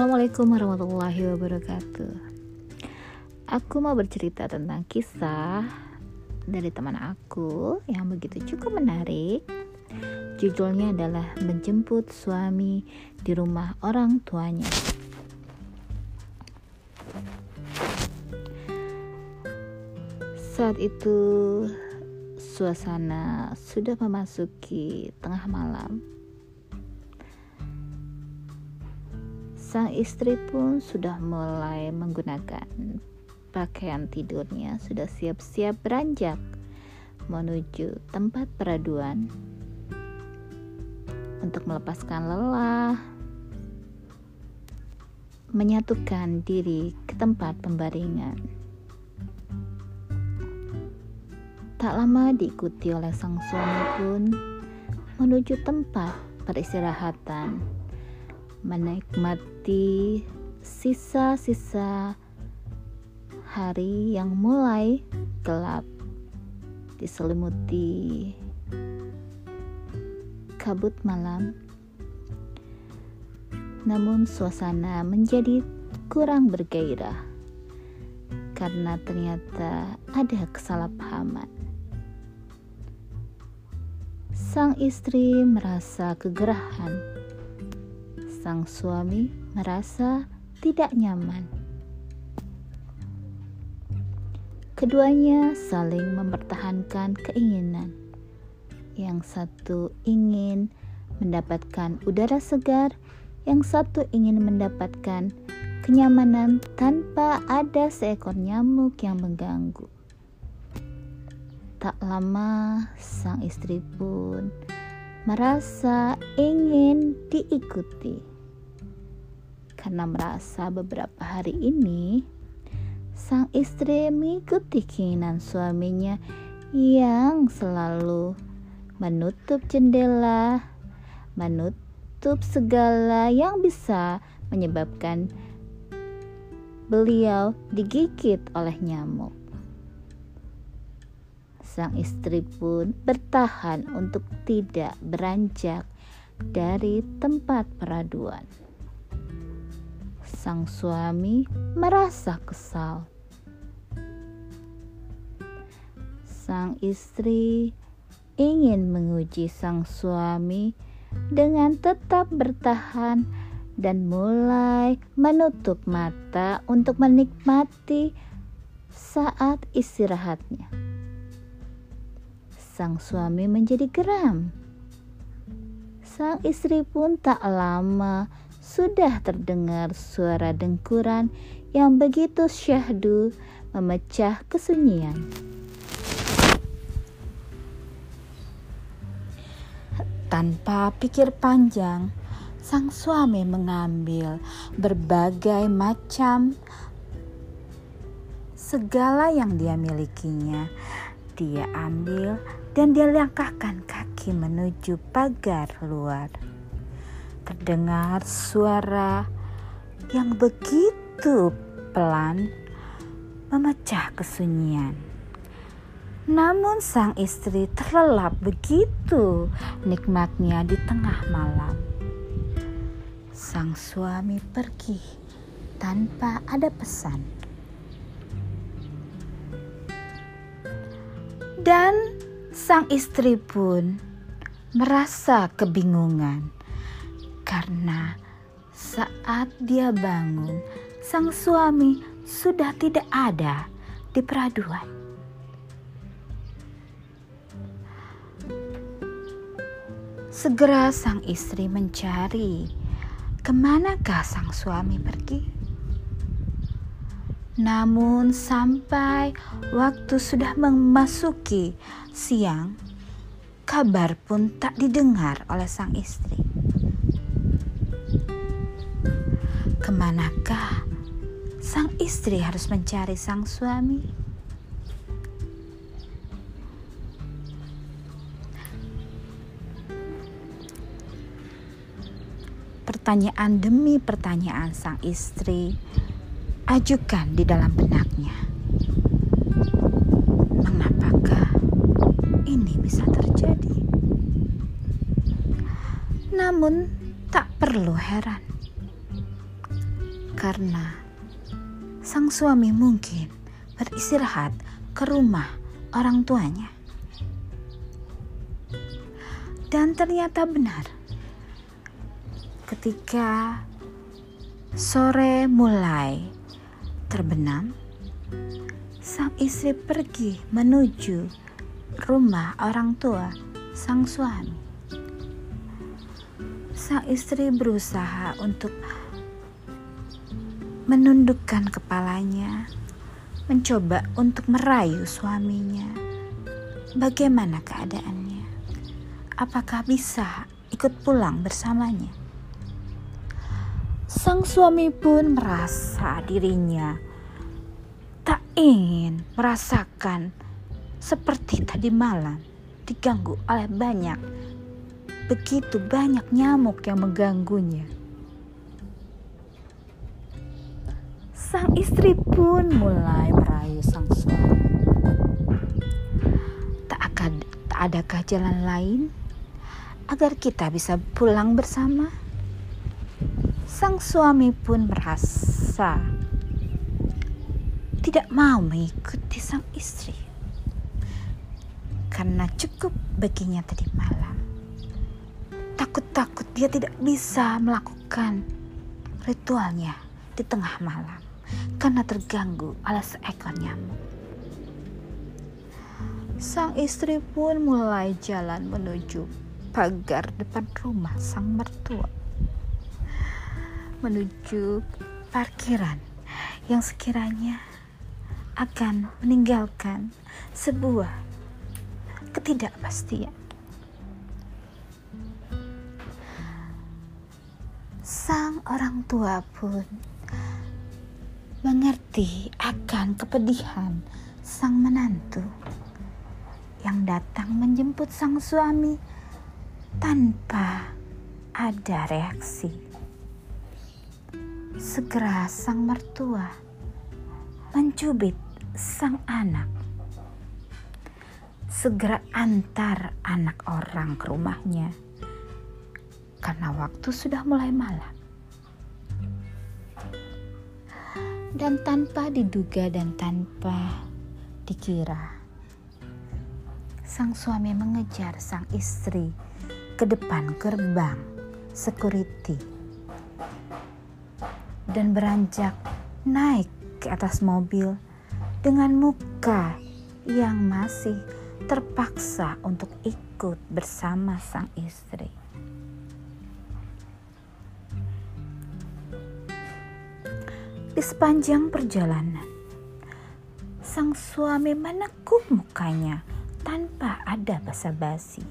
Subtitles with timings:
[0.00, 2.12] Assalamualaikum warahmatullahi wabarakatuh.
[3.52, 5.68] Aku mau bercerita tentang kisah
[6.48, 9.44] dari teman aku yang begitu cukup menarik.
[10.40, 12.80] Judulnya adalah menjemput suami
[13.20, 14.64] di rumah orang tuanya.
[20.40, 21.20] Saat itu
[22.40, 26.19] suasana sudah memasuki tengah malam
[29.70, 32.66] Sang istri pun sudah mulai menggunakan
[33.54, 36.42] pakaian tidurnya, sudah siap-siap beranjak
[37.30, 39.30] menuju tempat peraduan
[41.38, 42.98] untuk melepaskan lelah,
[45.54, 48.42] menyatukan diri ke tempat pembaringan.
[51.78, 54.22] Tak lama diikuti oleh sang suami pun
[55.22, 56.10] menuju tempat
[56.42, 57.79] peristirahatan
[58.60, 60.20] menikmati
[60.60, 62.12] sisa-sisa
[63.50, 65.00] hari yang mulai
[65.42, 65.82] gelap
[67.00, 68.30] diselimuti
[70.60, 71.56] kabut malam.
[73.88, 75.64] Namun suasana menjadi
[76.12, 77.16] kurang bergairah
[78.52, 81.48] karena ternyata ada kesalahpahaman.
[84.36, 87.09] Sang istri merasa kegerahan
[88.40, 90.24] sang suami merasa
[90.64, 91.44] tidak nyaman.
[94.80, 97.92] Keduanya saling mempertahankan keinginan.
[98.96, 100.72] Yang satu ingin
[101.20, 102.96] mendapatkan udara segar,
[103.44, 105.28] yang satu ingin mendapatkan
[105.84, 109.84] kenyamanan tanpa ada seekor nyamuk yang mengganggu.
[111.76, 114.48] Tak lama, sang istri pun
[115.28, 118.29] merasa ingin diikuti
[119.80, 122.20] karena merasa beberapa hari ini
[123.16, 126.20] sang istri mengikuti keinginan suaminya
[126.76, 128.36] yang selalu
[129.00, 130.60] menutup jendela,
[131.32, 134.20] menutup segala yang bisa
[134.52, 135.32] menyebabkan
[136.92, 139.32] beliau digigit oleh nyamuk.
[141.64, 145.88] Sang istri pun bertahan untuk tidak beranjak
[146.36, 148.59] dari tempat peraduan
[150.40, 151.44] sang suami
[151.76, 153.04] merasa kesal.
[156.24, 157.76] Sang istri
[158.40, 160.72] ingin menguji sang suami
[161.28, 163.28] dengan tetap bertahan
[163.76, 168.16] dan mulai menutup mata untuk menikmati
[168.88, 170.72] saat istirahatnya.
[172.56, 174.56] Sang suami menjadi geram.
[176.00, 178.39] Sang istri pun tak lama
[178.70, 181.26] sudah terdengar suara dengkuran
[181.74, 183.34] yang begitu syahdu
[183.74, 185.26] memecah kesunyian.
[190.30, 192.14] Tanpa pikir panjang,
[192.62, 194.38] sang suami mengambil
[194.78, 196.54] berbagai macam
[198.54, 200.70] segala yang dia milikinya.
[201.34, 202.38] Dia ambil
[202.78, 206.49] dan dia langkahkan kaki menuju pagar luar
[207.50, 209.26] terdengar suara
[210.14, 211.50] yang begitu
[211.90, 212.46] pelan
[213.50, 214.94] memecah kesunyian.
[216.30, 219.50] Namun sang istri terlelap begitu
[219.82, 221.74] nikmatnya di tengah malam.
[223.34, 225.02] Sang suami pergi
[225.82, 227.18] tanpa ada pesan.
[231.58, 232.14] Dan
[232.54, 233.98] sang istri pun
[234.70, 236.59] merasa kebingungan
[237.50, 238.14] karena
[238.70, 240.62] saat dia bangun,
[241.02, 243.66] sang suami sudah tidak ada
[244.14, 244.86] di peraduan.
[250.30, 252.70] Segera sang istri mencari
[253.42, 255.42] ke manakah sang suami pergi.
[257.60, 259.34] Namun sampai
[259.74, 261.74] waktu sudah memasuki
[262.14, 262.78] siang,
[263.66, 266.49] kabar pun tak didengar oleh sang istri.
[269.90, 270.86] Ke manakah
[271.58, 273.98] sang istri harus mencari sang suami?
[282.86, 285.74] Pertanyaan demi pertanyaan sang istri
[286.70, 288.46] ajukan di dalam benaknya.
[290.70, 291.50] Mengapakah
[292.46, 293.74] ini bisa terjadi?
[296.30, 296.86] Namun,
[297.34, 298.49] tak perlu heran
[300.40, 300.96] karena
[302.00, 303.28] sang suami mungkin
[303.76, 304.56] beristirahat
[304.96, 305.44] ke rumah
[305.92, 306.72] orang tuanya.
[309.68, 310.88] Dan ternyata benar,
[312.64, 313.60] ketika
[314.72, 316.24] sore mulai
[317.12, 317.76] terbenam,
[318.96, 321.28] sang istri pergi menuju
[322.08, 323.28] rumah orang tua
[323.76, 324.56] sang suami.
[326.72, 328.72] Sang istri berusaha untuk
[330.90, 332.66] menundukkan kepalanya,
[333.46, 335.86] mencoba untuk merayu suaminya.
[336.98, 338.42] Bagaimana keadaannya?
[339.38, 342.10] Apakah bisa ikut pulang bersamanya?
[344.10, 346.98] Sang suami pun merasa dirinya
[348.26, 350.34] tak ingin merasakan
[350.98, 352.42] seperti tadi malam
[352.82, 354.18] diganggu oleh banyak
[355.30, 357.99] begitu banyak nyamuk yang mengganggunya.
[361.50, 364.70] Sang istri pun mulai merayu sang suami.
[366.86, 369.00] Tak akan tak adakah jalan lain
[370.06, 372.06] agar kita bisa pulang bersama?
[373.66, 375.98] Sang suami pun merasa
[377.98, 380.14] tidak mau mengikuti sang istri
[382.14, 384.38] karena cukup baginya tadi malam.
[385.74, 388.46] Takut-takut dia tidak bisa melakukan
[389.26, 389.98] ritualnya
[390.38, 391.29] di tengah malam
[391.80, 394.00] karena terganggu oleh seekor nyamuk.
[396.40, 399.28] Sang istri pun mulai jalan menuju
[399.76, 402.08] pagar depan rumah sang mertua.
[404.00, 404.80] Menuju
[405.28, 406.00] parkiran
[406.66, 407.60] yang sekiranya
[408.56, 410.12] akan meninggalkan
[410.56, 411.12] sebuah
[412.32, 413.36] ketidakpastian.
[418.00, 419.86] Sang orang tua pun
[421.60, 424.00] mengerti akan kepedihan
[424.40, 425.44] sang menantu
[426.80, 428.96] yang datang menjemput sang suami
[430.00, 430.88] tanpa
[431.52, 432.72] ada reaksi.
[434.80, 436.48] Segera sang mertua
[437.76, 438.40] mencubit
[438.72, 439.68] sang anak.
[441.68, 444.88] Segera antar anak orang ke rumahnya
[446.40, 448.19] karena waktu sudah mulai malam.
[451.50, 454.06] Dan tanpa diduga dan tanpa
[454.62, 455.34] dikira.
[457.02, 459.34] Sang suami mengejar sang istri
[459.98, 461.18] ke depan gerbang
[461.74, 462.54] security
[464.94, 465.74] dan beranjak
[466.22, 466.70] naik
[467.02, 467.98] ke atas mobil
[468.62, 469.74] dengan muka
[470.30, 471.18] yang masih
[471.66, 475.39] terpaksa untuk ikut bersama sang istri.
[480.90, 482.42] Di sepanjang perjalanan,
[483.78, 486.26] sang suami menekuk mukanya
[486.66, 488.42] tanpa ada basa-basi.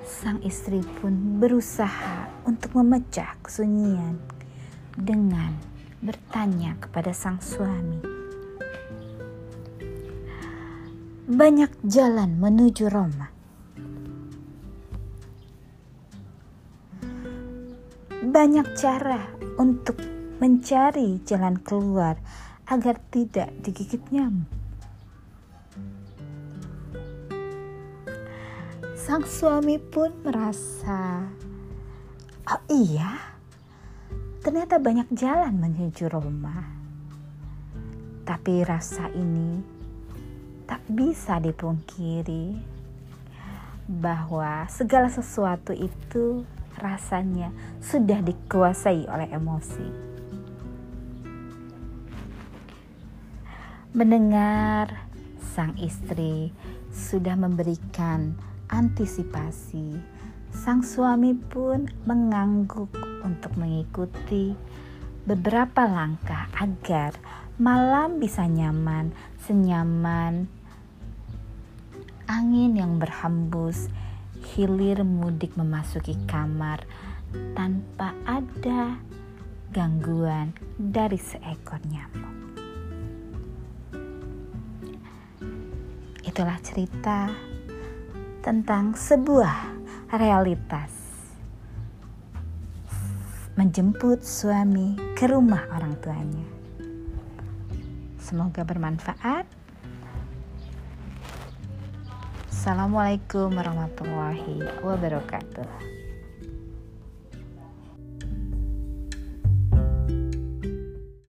[0.00, 4.16] Sang istri pun berusaha untuk memecah kesunyian
[4.96, 5.52] dengan
[6.00, 8.00] bertanya kepada sang suami.
[11.28, 13.28] Banyak jalan menuju Roma.
[18.24, 19.28] Banyak cara
[19.60, 22.18] untuk mencari jalan keluar
[22.66, 24.50] agar tidak digigit nyamuk.
[28.98, 31.30] Sang suami pun merasa,
[32.50, 33.38] oh iya,
[34.42, 36.74] ternyata banyak jalan menuju Roma.
[38.26, 39.62] Tapi rasa ini
[40.66, 42.58] tak bisa dipungkiri
[43.86, 46.42] bahwa segala sesuatu itu
[46.82, 50.11] rasanya sudah dikuasai oleh emosi.
[53.92, 55.04] Mendengar
[55.52, 56.48] sang istri
[56.88, 58.32] sudah memberikan
[58.72, 60.00] antisipasi,
[60.48, 62.88] sang suami pun mengangguk
[63.20, 64.56] untuk mengikuti
[65.28, 67.12] beberapa langkah agar
[67.60, 69.12] malam bisa nyaman,
[69.44, 70.48] senyaman
[72.32, 73.92] angin yang berhembus,
[74.56, 76.80] hilir mudik memasuki kamar
[77.52, 78.96] tanpa ada
[79.68, 82.51] gangguan dari seekor nyamuk.
[86.32, 87.28] Itulah cerita
[88.40, 89.68] tentang sebuah
[90.16, 90.88] realitas
[93.52, 96.48] menjemput suami ke rumah orang tuanya.
[98.16, 99.44] Semoga bermanfaat.
[102.48, 106.01] Assalamualaikum warahmatullahi wabarakatuh.